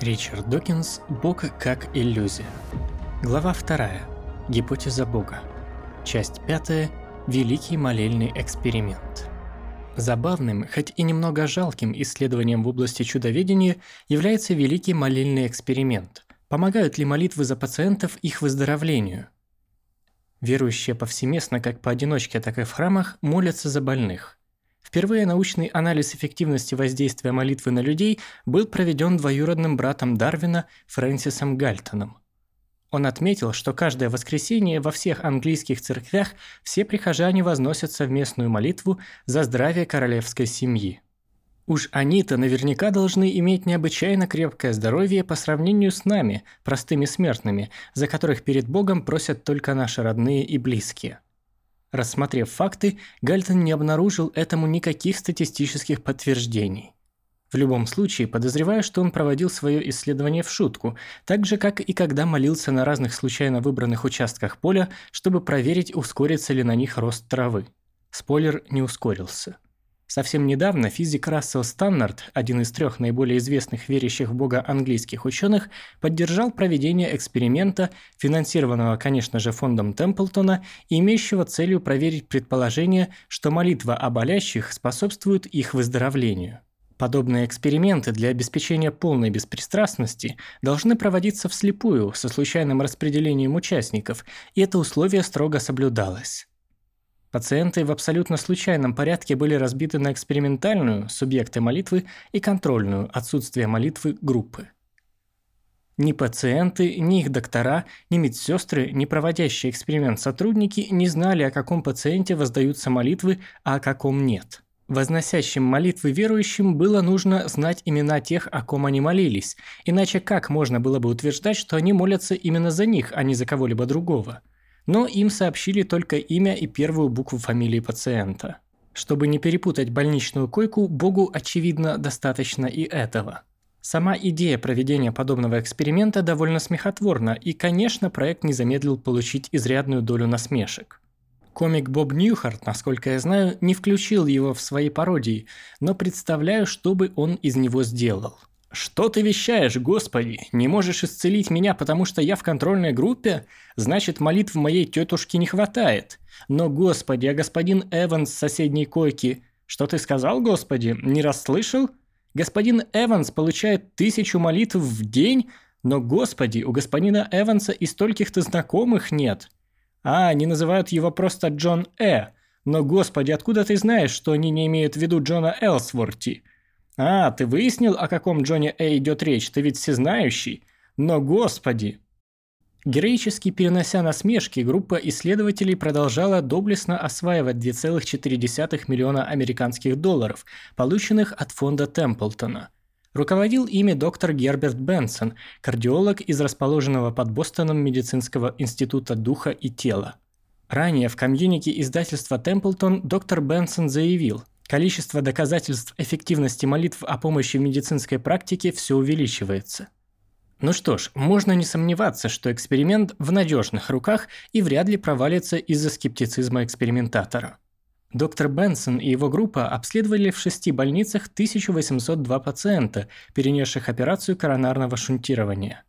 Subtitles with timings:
[0.00, 2.44] Ричард Докинс «Бог как иллюзия».
[3.22, 3.90] Глава 2.
[4.50, 5.40] Гипотеза Бога.
[6.04, 6.90] Часть 5.
[7.26, 9.30] Великий молельный эксперимент.
[9.96, 16.26] Забавным, хоть и немного жалким исследованием в области чудоведения является Великий молельный эксперимент.
[16.48, 19.28] Помогают ли молитвы за пациентов их выздоровлению?
[20.42, 24.35] Верующие повсеместно как поодиночке, так и в храмах молятся за больных.
[24.86, 32.18] Впервые научный анализ эффективности воздействия молитвы на людей был проведен двоюродным братом Дарвина Фрэнсисом Гальтоном.
[32.92, 39.42] Он отметил, что каждое воскресенье во всех английских церквях все прихожане возносят совместную молитву за
[39.42, 41.00] здравие королевской семьи.
[41.66, 48.06] Уж они-то наверняка должны иметь необычайно крепкое здоровье по сравнению с нами, простыми смертными, за
[48.06, 51.18] которых перед Богом просят только наши родные и близкие–
[51.96, 56.92] Рассмотрев факты, Гальтон не обнаружил этому никаких статистических подтверждений.
[57.50, 61.94] В любом случае, подозреваю, что он проводил свое исследование в шутку, так же, как и
[61.94, 67.26] когда молился на разных случайно выбранных участках поля, чтобы проверить, ускорится ли на них рост
[67.30, 67.66] травы.
[68.10, 69.56] Спойлер не ускорился.
[70.06, 75.68] Совсем недавно физик Рассел Станнард, один из трех наиболее известных верящих в Бога английских ученых,
[76.00, 83.96] поддержал проведение эксперимента, финансированного, конечно же, фондом Темплтона и имеющего целью проверить предположение, что молитва
[83.96, 86.60] о болящих способствует их выздоровлению.
[86.98, 94.78] Подобные эксперименты для обеспечения полной беспристрастности должны проводиться вслепую, со случайным распределением участников, и это
[94.78, 96.46] условие строго соблюдалось.
[97.36, 104.16] Пациенты в абсолютно случайном порядке были разбиты на экспериментальную, субъекты молитвы, и контрольную, отсутствие молитвы,
[104.22, 104.70] группы.
[105.98, 111.82] Ни пациенты, ни их доктора, ни медсестры, ни проводящие эксперимент сотрудники не знали, о каком
[111.82, 114.62] пациенте воздаются молитвы, а о каком нет.
[114.88, 120.80] Возносящим молитвы верующим было нужно знать имена тех, о ком они молились, иначе как можно
[120.80, 124.40] было бы утверждать, что они молятся именно за них, а не за кого-либо другого–
[124.86, 128.58] но им сообщили только имя и первую букву фамилии пациента.
[128.92, 133.42] Чтобы не перепутать больничную койку, Богу, очевидно, достаточно и этого.
[133.82, 140.26] Сама идея проведения подобного эксперимента довольно смехотворна, и, конечно, проект не замедлил получить изрядную долю
[140.26, 141.00] насмешек.
[141.52, 145.46] Комик Боб Ньюхарт, насколько я знаю, не включил его в свои пародии,
[145.80, 148.38] но представляю, что бы он из него сделал.
[148.76, 150.38] «Что ты вещаешь, Господи?
[150.52, 153.46] Не можешь исцелить меня, потому что я в контрольной группе?
[153.74, 156.20] Значит, молитв моей тетушки не хватает.
[156.48, 159.42] Но, Господи, а господин Эванс с соседней койки...
[159.64, 160.94] Что ты сказал, Господи?
[161.02, 161.88] Не расслышал?
[162.34, 165.50] Господин Эванс получает тысячу молитв в день?
[165.82, 169.48] Но, Господи, у господина Эванса и стольких-то знакомых нет.
[170.02, 172.26] А, они называют его просто Джон Э.
[172.66, 176.42] Но, Господи, откуда ты знаешь, что они не имеют в виду Джона Элсворти?»
[176.98, 179.50] «А, ты выяснил, о каком Джоне Э идет речь?
[179.50, 180.64] Ты ведь всезнающий?
[180.96, 182.00] Но, господи!»
[182.86, 190.46] Героически перенося насмешки, группа исследователей продолжала доблестно осваивать 2,4 миллиона американских долларов,
[190.76, 192.70] полученных от фонда Темплтона.
[193.12, 200.16] Руководил ими доктор Герберт Бенсон, кардиолог из расположенного под Бостоном медицинского института духа и тела.
[200.68, 207.60] Ранее в комьюнике издательства Темплтон доктор Бенсон заявил– Количество доказательств эффективности молитв о помощи в
[207.60, 209.88] медицинской практике все увеличивается.
[210.60, 215.56] Ну что ж, можно не сомневаться, что эксперимент в надежных руках и вряд ли провалится
[215.56, 217.58] из-за скептицизма экспериментатора.
[218.12, 225.84] Доктор Бенсон и его группа обследовали в шести больницах 1802 пациента, перенесших операцию коронарного шунтирования.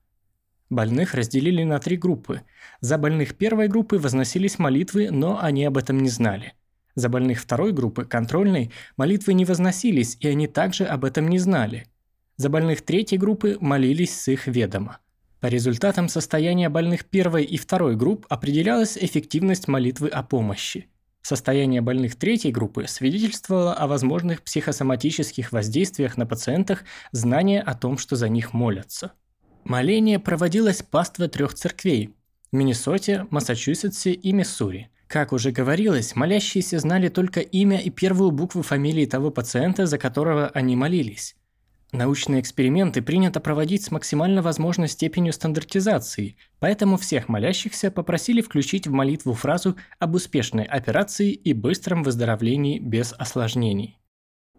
[0.70, 2.42] Больных разделили на три группы.
[2.82, 6.54] За больных первой группы возносились молитвы, но они об этом не знали–
[6.98, 11.86] за больных второй группы, контрольной, молитвы не возносились, и они также об этом не знали.
[12.38, 14.98] За больных третьей группы молились с их ведома.
[15.40, 20.88] По результатам состояния больных первой и второй групп определялась эффективность молитвы о помощи.
[21.22, 28.16] Состояние больных третьей группы свидетельствовало о возможных психосоматических воздействиях на пациентах знания о том, что
[28.16, 29.12] за них молятся.
[29.64, 32.16] Моление проводилось паства трех церквей–
[32.52, 38.62] в Миннесоте, Массачусетсе и Миссури– как уже говорилось, молящиеся знали только имя и первую букву
[38.62, 41.36] фамилии того пациента, за которого они молились.
[41.94, 48.92] Научные эксперименты принято проводить с максимально возможной степенью стандартизации, поэтому всех молящихся попросили включить в
[48.92, 53.98] молитву фразу об успешной операции и быстром выздоровлении без осложнений.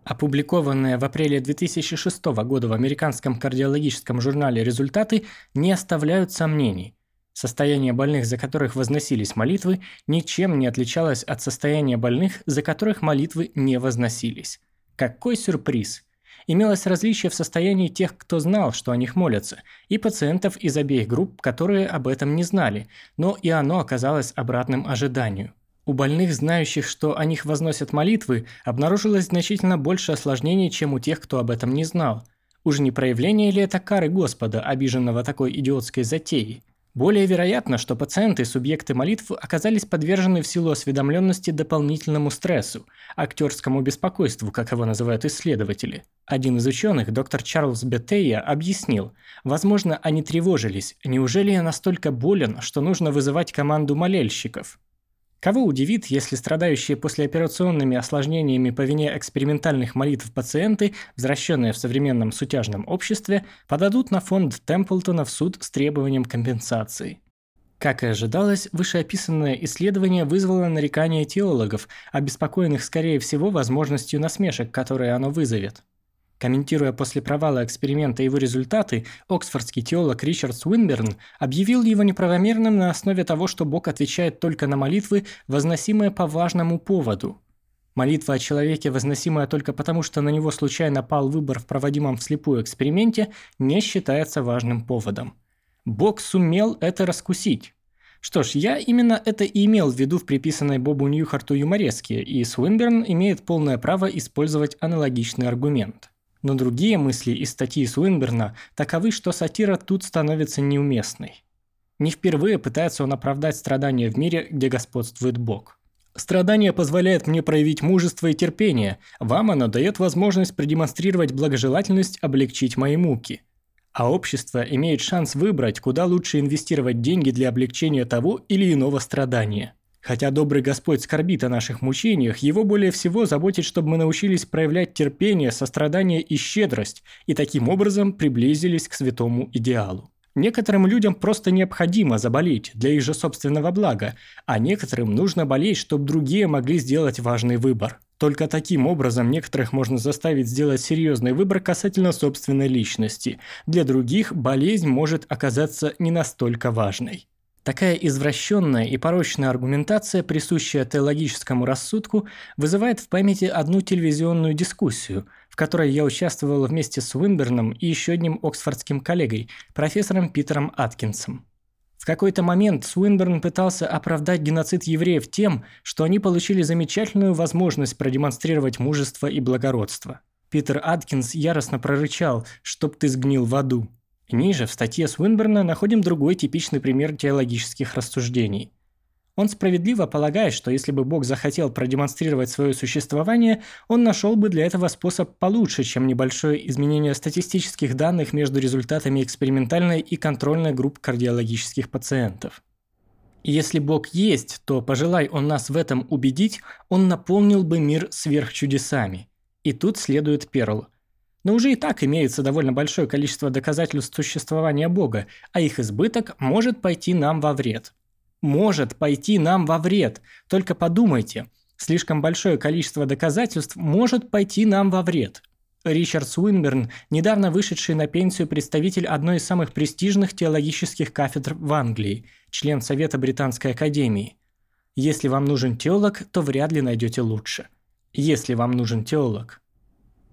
[0.04, 6.97] Опубликованные в апреле 2006 года в американском кардиологическом журнале результаты не оставляют сомнений.
[7.38, 13.52] Состояние больных, за которых возносились молитвы, ничем не отличалось от состояния больных, за которых молитвы
[13.54, 14.58] не возносились.
[14.96, 16.02] Какой сюрприз!
[16.48, 21.06] имелось различие в состоянии тех, кто знал, что о них молятся, и пациентов из обеих
[21.06, 25.52] групп, которые об этом не знали, но и оно оказалось обратным ожиданию.
[25.86, 31.20] У больных, знающих, что о них возносят молитвы, обнаружилось значительно больше осложнений, чем у тех,
[31.20, 32.26] кто об этом не знал.
[32.64, 36.64] Уж не проявление ли это кары Господа, обиженного такой идиотской затеей?
[36.98, 44.50] Более вероятно, что пациенты, субъекты молитв, оказались подвержены в силу осведомленности дополнительному стрессу, актерскому беспокойству,
[44.50, 46.02] как его называют исследователи.
[46.26, 49.12] Один из ученых, доктор Чарльз Беттея, объяснил,
[49.44, 54.80] возможно, они тревожились, неужели я настолько болен, что нужно вызывать команду молельщиков?
[55.40, 62.84] Кого удивит, если страдающие послеоперационными осложнениями по вине экспериментальных молитв пациенты, возвращенные в современном сутяжном
[62.88, 67.20] обществе, подадут на фонд Темплтона в суд с требованием компенсации?
[67.78, 75.30] Как и ожидалось, вышеописанное исследование вызвало нарекания теологов, обеспокоенных скорее всего возможностью насмешек, которые оно
[75.30, 75.84] вызовет.
[76.38, 83.24] Комментируя после провала эксперимента его результаты, оксфордский теолог Ричард Свинберн объявил его неправомерным на основе
[83.24, 87.40] того, что Бог отвечает только на молитвы, возносимые по важному поводу.
[87.96, 92.62] Молитва о человеке, возносимая только потому, что на него случайно пал выбор в проводимом вслепую
[92.62, 95.34] эксперименте, не считается важным поводом.
[95.84, 97.74] Бог сумел это раскусить.
[98.20, 102.44] Что ж, я именно это и имел в виду в приписанной Бобу Ньюхарту юмореске, и
[102.44, 106.10] Свинберн имеет полное право использовать аналогичный аргумент.
[106.42, 111.42] Но другие мысли из статьи Суинберна таковы, что сатира тут становится неуместной.
[111.98, 115.78] Не впервые пытается он оправдать страдания в мире, где господствует Бог.
[116.14, 122.96] Страдание позволяет мне проявить мужество и терпение, вам оно дает возможность продемонстрировать благожелательность облегчить мои
[122.96, 123.42] муки.
[123.92, 129.74] А общество имеет шанс выбрать, куда лучше инвестировать деньги для облегчения того или иного страдания.
[130.00, 134.94] Хотя добрый Господь скорбит о наших мучениях, его более всего заботит, чтобы мы научились проявлять
[134.94, 140.10] терпение, сострадание и щедрость, и таким образом приблизились к святому идеалу.
[140.34, 144.14] Некоторым людям просто необходимо заболеть для их же собственного блага,
[144.46, 147.98] а некоторым нужно болеть, чтобы другие могли сделать важный выбор.
[148.18, 153.40] Только таким образом некоторых можно заставить сделать серьезный выбор касательно собственной личности.
[153.66, 157.26] Для других болезнь может оказаться не настолько важной.
[157.68, 162.26] Такая извращенная и порочная аргументация, присущая теологическому рассудку,
[162.56, 168.12] вызывает в памяти одну телевизионную дискуссию, в которой я участвовал вместе с Уинберном и еще
[168.12, 171.44] одним оксфордским коллегой, профессором Питером Аткинсом.
[171.98, 178.78] В какой-то момент Суинберн пытался оправдать геноцид евреев тем, что они получили замечательную возможность продемонстрировать
[178.78, 180.20] мужество и благородство.
[180.48, 183.88] Питер Аткинс яростно прорычал «Чтоб ты сгнил в аду».
[184.30, 188.70] Ниже в статье Свинберна находим другой типичный пример теологических рассуждений.
[189.36, 194.66] Он справедливо полагает, что если бы Бог захотел продемонстрировать свое существование, он нашел бы для
[194.66, 201.88] этого способ получше, чем небольшое изменение статистических данных между результатами экспериментальной и контрольной групп кардиологических
[201.88, 202.62] пациентов.
[203.44, 206.60] если Бог есть, то, пожелай он нас в этом убедить,
[206.90, 209.28] он наполнил бы мир сверхчудесами.
[209.62, 210.88] И тут следует перл–
[211.48, 216.82] но уже и так имеется довольно большое количество доказательств существования Бога, а их избыток может
[216.82, 217.94] пойти нам во вред.
[218.42, 220.20] Может пойти нам во вред.
[220.46, 221.46] Только подумайте,
[221.78, 225.42] слишком большое количество доказательств может пойти нам во вред.
[225.84, 232.26] Ричард Суинберн, недавно вышедший на пенсию представитель одной из самых престижных теологических кафедр в Англии,
[232.50, 234.36] член Совета Британской Академии.
[234.96, 237.68] Если вам нужен теолог, то вряд ли найдете лучше.
[238.12, 239.62] Если вам нужен теолог.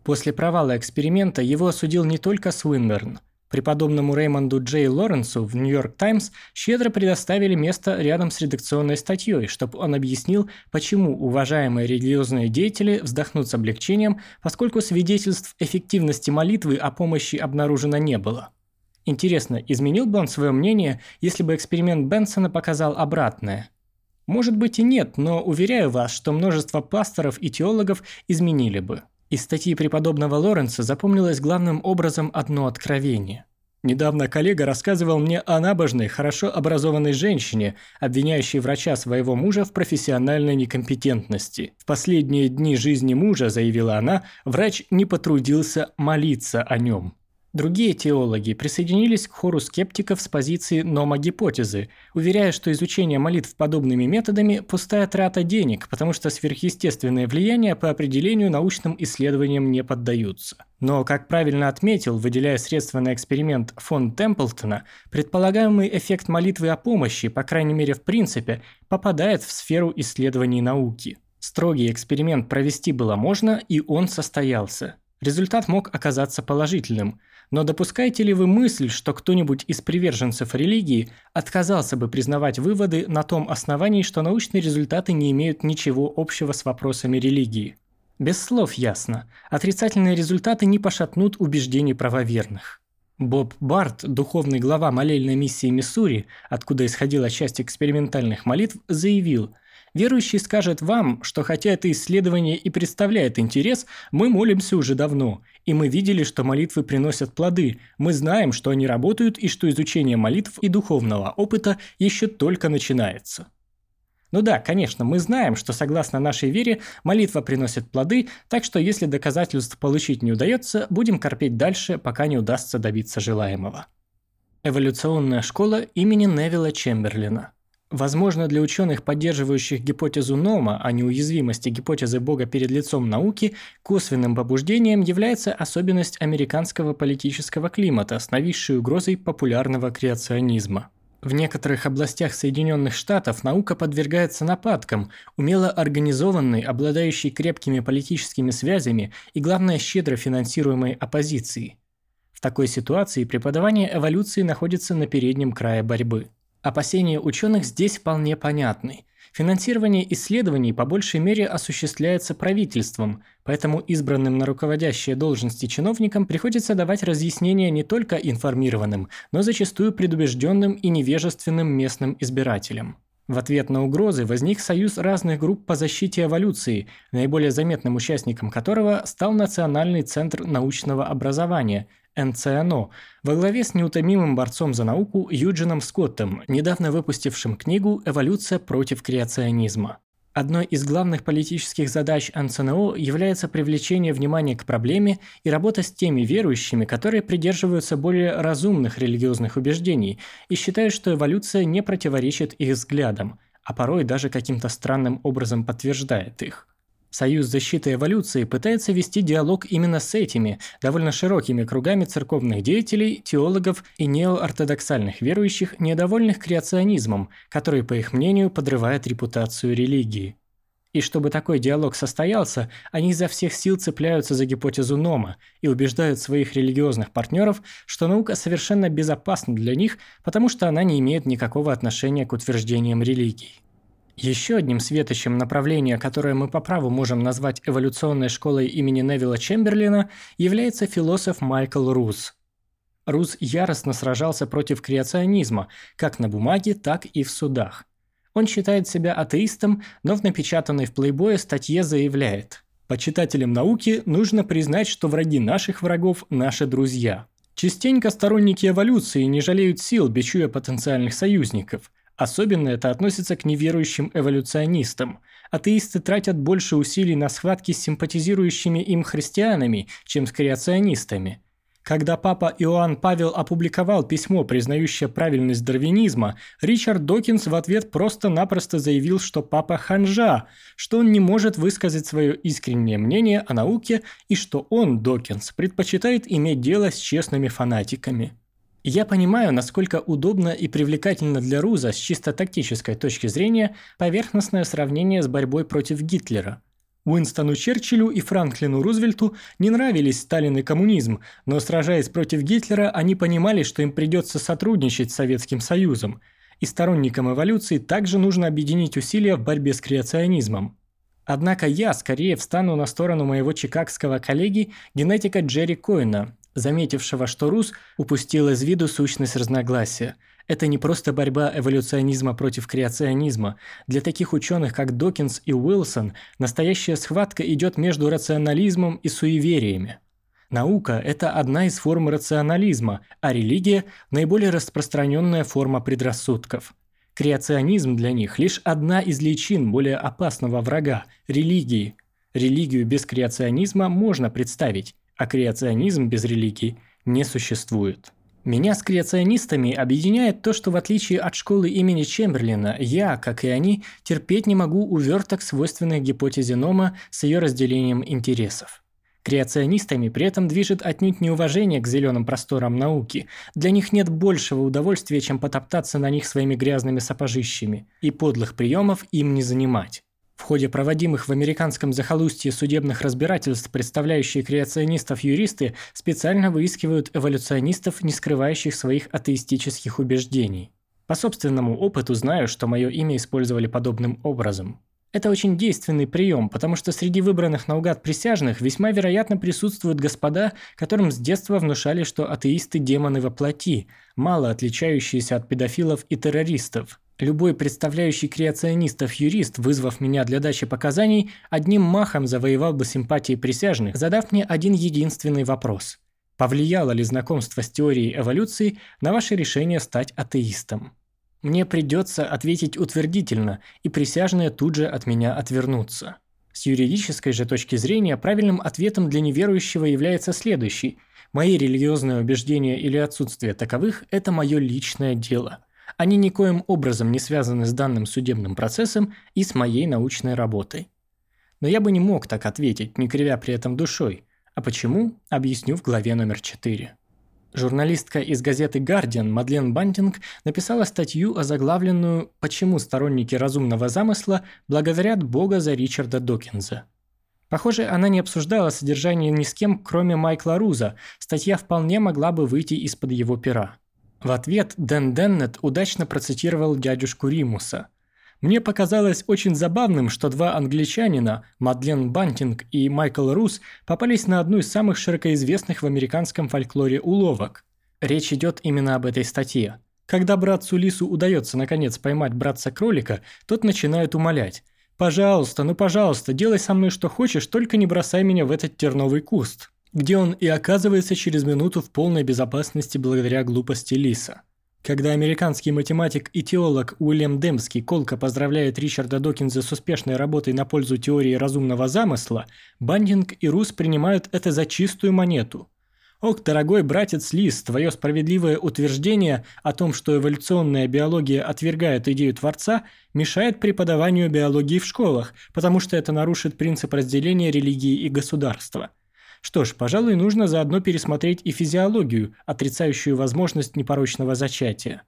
[0.06, 3.20] После провала эксперимента его осудил не только Свинберн.
[3.50, 9.80] Преподобному Реймонду Джей Лоренсу в «Нью-Йорк Таймс» щедро предоставили место рядом с редакционной статьей, чтобы
[9.80, 17.38] он объяснил, почему уважаемые религиозные деятели вздохнут с облегчением, поскольку свидетельств эффективности молитвы о помощи
[17.38, 18.50] обнаружено не было.
[19.06, 23.72] Интересно, изменил бы он свое мнение, если бы эксперимент Бенсона показал обратное?
[24.28, 29.02] Может быть и нет, но уверяю вас, что множество пасторов и теологов изменили бы.
[29.30, 33.46] Из статьи преподобного Лоренца запомнилось главным образом одно откровение.
[33.82, 40.56] Недавно коллега рассказывал мне о набожной, хорошо образованной женщине, обвиняющей врача своего мужа в профессиональной
[40.56, 41.74] некомпетентности.
[41.78, 47.16] В последние дни жизни мужа, заявила она, врач не потрудился молиться о нем.
[47.56, 54.60] Другие теологи присоединились к хору скептиков с позиции номогипотезы, уверяя, что изучение молитв подобными методами–
[54.68, 60.58] пустая трата денег, потому что сверхъестественные влияния по определению научным исследованиям не поддаются.
[60.82, 67.30] Но, как правильно отметил, выделяя средства на эксперимент фон Темплтона, предполагаемый эффект молитвы о помощи,
[67.30, 71.20] по крайней мере в принципе, попадает в сферу исследований науки.
[71.40, 74.98] Строгий эксперимент провести было можно, и он состоялся.
[75.26, 77.20] Результат мог оказаться положительным.
[77.52, 83.24] Но допускаете ли вы мысль, что кто-нибудь из приверженцев религии отказался бы признавать выводы на
[83.24, 87.78] том основании, что научные результаты не имеют ничего общего с вопросами религии?
[88.18, 89.30] Без слов ясно.
[89.50, 92.82] Отрицательные результаты не пошатнут убеждений правоверных.
[93.18, 99.54] Боб Барт, духовный глава молельной миссии Миссури, откуда исходила часть экспериментальных молитв, заявил–
[99.96, 105.74] Верующий скажет вам, что хотя это исследование и представляет интерес, мы молимся уже давно, и
[105.74, 110.60] мы видели, что молитвы приносят плоды, мы знаем, что они работают и что изучение молитв
[110.60, 113.48] и духовного опыта еще только начинается.
[114.34, 119.06] Ну да, конечно, мы знаем, что согласно нашей вере молитва приносит плоды, так что если
[119.06, 123.88] доказательств получить не удается, будем корпеть дальше, пока не удастся добиться желаемого.
[124.62, 127.55] Эволюционная школа имени Невилла Чемберлина.
[127.96, 135.00] Возможно, для ученых, поддерживающих гипотезу Нома о неуязвимости гипотезы Бога перед лицом науки, косвенным побуждением
[135.00, 140.90] является особенность американского политического климата с нависшей угрозой популярного креационизма.
[141.22, 149.40] В некоторых областях Соединенных Штатов наука подвергается нападкам, умело организованной, обладающей крепкими политическими связями и,
[149.40, 151.78] главное, щедро финансируемой оппозицией.
[152.34, 156.28] В такой ситуации преподавание эволюции находится на переднем крае борьбы.
[156.66, 159.06] Опасения ученых здесь вполне понятны.
[159.34, 167.04] Финансирование исследований по большей мере осуществляется правительством, поэтому избранным на руководящие должности чиновникам приходится давать
[167.04, 172.98] разъяснения не только информированным, но зачастую предубежденным и невежественным местным избирателям.
[173.28, 179.04] В ответ на угрозы возник союз разных групп по защите эволюции, наиболее заметным участником которого
[179.06, 182.90] стал Национальный центр научного образования– НЦНО,
[183.24, 190.00] во главе с неутомимым борцом за науку Юджином Скоттом, недавно выпустившим книгу «Эволюция против креационизма».
[190.36, 196.24] Одной из главных политических задач НЦНО является привлечение внимания к проблеме и работа с теми
[196.24, 200.20] верующими, которые придерживаются более разумных религиозных убеждений
[200.50, 206.42] и считают, что эволюция не противоречит их взглядам, а порой даже каким-то странным образом подтверждает
[206.42, 206.68] их.
[207.16, 213.86] Союз защиты эволюции пытается вести диалог именно с этими, довольно широкими кругами церковных деятелей, теологов
[213.96, 220.36] и неоортодоксальных верующих, недовольных креационизмом, который, по их мнению, подрывает репутацию религии.
[220.92, 226.20] И чтобы такой диалог состоялся, они изо всех сил цепляются за гипотезу Нома и убеждают
[226.20, 231.72] своих религиозных партнеров, что наука совершенно безопасна для них, потому что она не имеет никакого
[231.72, 233.62] отношения к утверждениям религий.
[234.16, 240.10] Еще одним светочем направления, которое мы по праву можем назвать эволюционной школой имени Невилла Чемберлина,
[240.38, 242.34] является философ Майкл Рус.
[243.06, 245.68] Рус яростно сражался против креационизма,
[245.98, 247.84] как на бумаге, так и в судах.
[248.34, 254.88] Он считает себя атеистом, но в напечатанной в плейбое статье заявляет «Почитателям науки нужно признать,
[254.88, 257.28] что враги наших врагов– наши друзья».
[257.54, 265.20] Частенько сторонники эволюции не жалеют сил, бичуя потенциальных союзников– Особенно это относится к неверующим эволюционистам.
[265.52, 271.42] Атеисты тратят больше усилий на схватки с симпатизирующими им христианами, чем с креационистами.
[271.86, 279.20] Когда папа Иоанн Павел опубликовал письмо, признающее правильность дарвинизма, Ричард Докинс в ответ просто-напросто заявил,
[279.20, 284.66] что папа ханжа, что он не может высказать свое искреннее мнение о науке и что
[284.72, 288.34] он, Докинс, предпочитает иметь дело с честными фанатиками.
[288.88, 295.24] Я понимаю, насколько удобно и привлекательно для Руза с чисто тактической точки зрения поверхностное сравнение
[295.24, 296.62] с борьбой против Гитлера.
[297.04, 303.16] Уинстону Черчиллю и Франклину Рузвельту не нравились Сталин и коммунизм, но сражаясь против Гитлера, они
[303.16, 306.22] понимали, что им придется сотрудничать с Советским Союзом.
[306.60, 310.78] И сторонникам эволюции также нужно объединить усилия в борьбе с креационизмом.
[311.26, 317.74] Однако я скорее встану на сторону моего чикагского коллеги, генетика Джерри Коэна, заметившего, что Рус
[317.98, 320.16] упустил из виду сущность разногласия.
[320.48, 323.58] Это не просто борьба эволюционизма против креационизма.
[323.88, 330.00] Для таких ученых, как Докинс и Уилсон, настоящая схватка идет между рационализмом и суевериями.
[330.52, 336.76] Наука– это одна из форм рационализма, а религия– наиболее распространенная форма предрассудков.
[337.16, 341.96] Креационизм для них– лишь одна из личин более опасного врага– религии.
[342.36, 348.12] Религию без креационизма можно представить, а креационизм без религии не существует.
[348.46, 353.48] Меня с креационистами объединяет то, что в отличие от школы имени Чемберлина, я, как и
[353.48, 358.84] они, терпеть не могу уверток, свойственных гипотезе Нома с ее разделением интересов.
[359.24, 363.26] Креационистами при этом движет отнюдь неуважение к зеленым просторам науки.
[363.56, 369.04] Для них нет большего удовольствия, чем потоптаться на них своими грязными сапожищами, и подлых приемов
[369.12, 370.05] им не занимать.
[370.36, 378.12] В ходе проводимых в американском захолустье судебных разбирательств представляющие креационистов юристы специально выискивают эволюционистов, не
[378.12, 380.72] скрывающих своих атеистических убеждений.
[381.08, 384.82] По собственному опыту знаю, что мое имя использовали подобным образом.
[385.16, 391.10] Это очень действенный прием, потому что среди выбранных наугад присяжных весьма вероятно присутствуют господа, которым
[391.10, 393.88] с детства внушали, что атеисты– демоны во плоти,
[394.18, 397.00] мало отличающиеся от педофилов и террористов.
[397.20, 403.96] Любой представляющий креационистов юрист, вызвав меня для дачи показаний, одним махом завоевал бы симпатии присяжных,
[403.96, 406.00] задав мне один единственный вопрос.
[406.36, 410.92] Повлияло ли знакомство с теорией эволюции на ваше решение стать атеистом?
[411.42, 416.18] Мне придется ответить утвердительно, и присяжные тут же от меня отвернутся.
[416.52, 420.98] С юридической же точки зрения правильным ответом для неверующего является следующий.
[421.32, 425.65] Мои религиозные убеждения или отсутствие таковых– это мое личное дело.
[425.98, 430.90] Они никоим образом не связаны с данным судебным процессом и с моей научной работой.
[431.62, 434.26] Но я бы не мог так ответить, не кривя при этом душой.
[434.54, 436.96] А почему, объясню в главе номер 4.
[437.54, 445.62] Журналистка из газеты «Гардиан» Мадлен Бантинг написала статью, озаглавленную «Почему сторонники разумного замысла благодарят Бога
[445.62, 446.84] за Ричарда Докинза».
[447.48, 452.46] Похоже, она не обсуждала содержание ни с кем, кроме Майкла Руза, статья вполне могла бы
[452.46, 453.78] выйти из-под его пера.
[454.26, 457.88] В ответ Дэн Деннет удачно процитировал дядюшку Римуса–
[458.42, 464.58] мне показалось очень забавным, что два англичанина, Мадлен Бантинг и Майкл Рус, попались на одну
[464.58, 467.64] из самых широкоизвестных в американском фольклоре уловок.
[468.02, 469.80] Речь идет именно об этой статье.
[470.06, 474.64] Когда братцу Лису удается наконец поймать братца-кролика, тот начинает умолять.
[474.98, 479.22] «Пожалуйста, ну пожалуйста, делай со мной что хочешь, только не бросай меня в этот терновый
[479.22, 484.42] куст», где он и оказывается через минуту в полной безопасности благодаря глупости Лиса.
[484.84, 490.66] Когда американский математик и теолог Уильям Демский колко поздравляет Ричарда Докинза с успешной работой на
[490.66, 492.46] пользу теории разумного замысла,
[492.80, 495.70] Бандинг и Рус принимают это за чистую монету.
[496.20, 502.84] Ох, дорогой братец Лис, твое справедливое утверждение о том, что эволюционная биология отвергает идею Творца,
[503.14, 508.92] мешает преподаванию биологии в школах, потому что это нарушит принцип разделения религии и государства–
[509.46, 515.04] что ж, пожалуй, нужно заодно пересмотреть и физиологию, отрицающую возможность непорочного зачатия.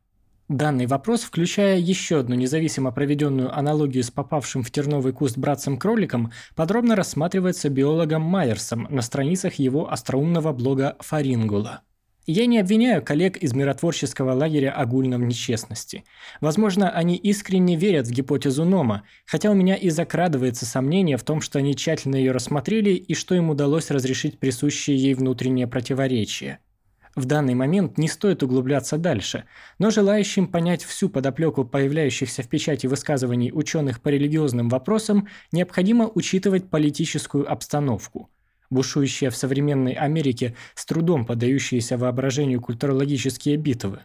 [0.48, 6.96] Данный вопрос, включая еще одну независимо проведенную аналогию с попавшим в терновый куст братцем-кроликом, подробно
[6.96, 11.82] рассматривается биологом Майерсом на страницах его остроумного блога «Фарингула».
[12.30, 16.04] Я не обвиняю коллег из миротворческого лагеря огульно в нечестности.
[16.42, 21.40] Возможно, они искренне верят в гипотезу Нома, хотя у меня и закрадывается сомнение в том,
[21.40, 26.60] что они тщательно ее рассмотрели и что им удалось разрешить присущие ей внутреннее противоречие.
[27.16, 29.46] В данный момент не стоит углубляться дальше,
[29.80, 36.70] но желающим понять всю подоплеку появляющихся в печати высказываний ученых по религиозным вопросам необходимо учитывать
[36.70, 38.30] политическую обстановку–
[38.70, 44.00] бушующие в современной Америке, с трудом поддающиеся воображению культурологические битвы.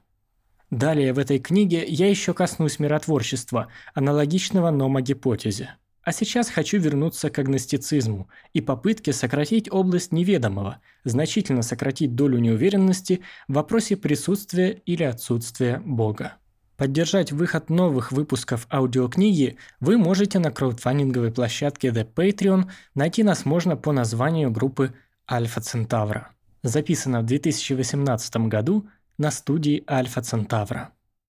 [0.71, 5.77] Далее в этой книге я еще коснусь миротворчества, аналогичного номогипотезе.
[6.03, 13.21] А сейчас хочу вернуться к агностицизму и попытке сократить область неведомого, значительно сократить долю неуверенности
[13.47, 16.39] в вопросе присутствия или отсутствия Бога.
[16.83, 22.69] Поддержать выход новых выпусков аудиокниги вы можете на краудфандинговой площадке The Patreon.
[22.97, 24.93] Найти нас можно по названию группы
[25.31, 26.33] Альфа Центавра.
[26.65, 30.91] Записано в 2018 году на студии Альфа Центавра.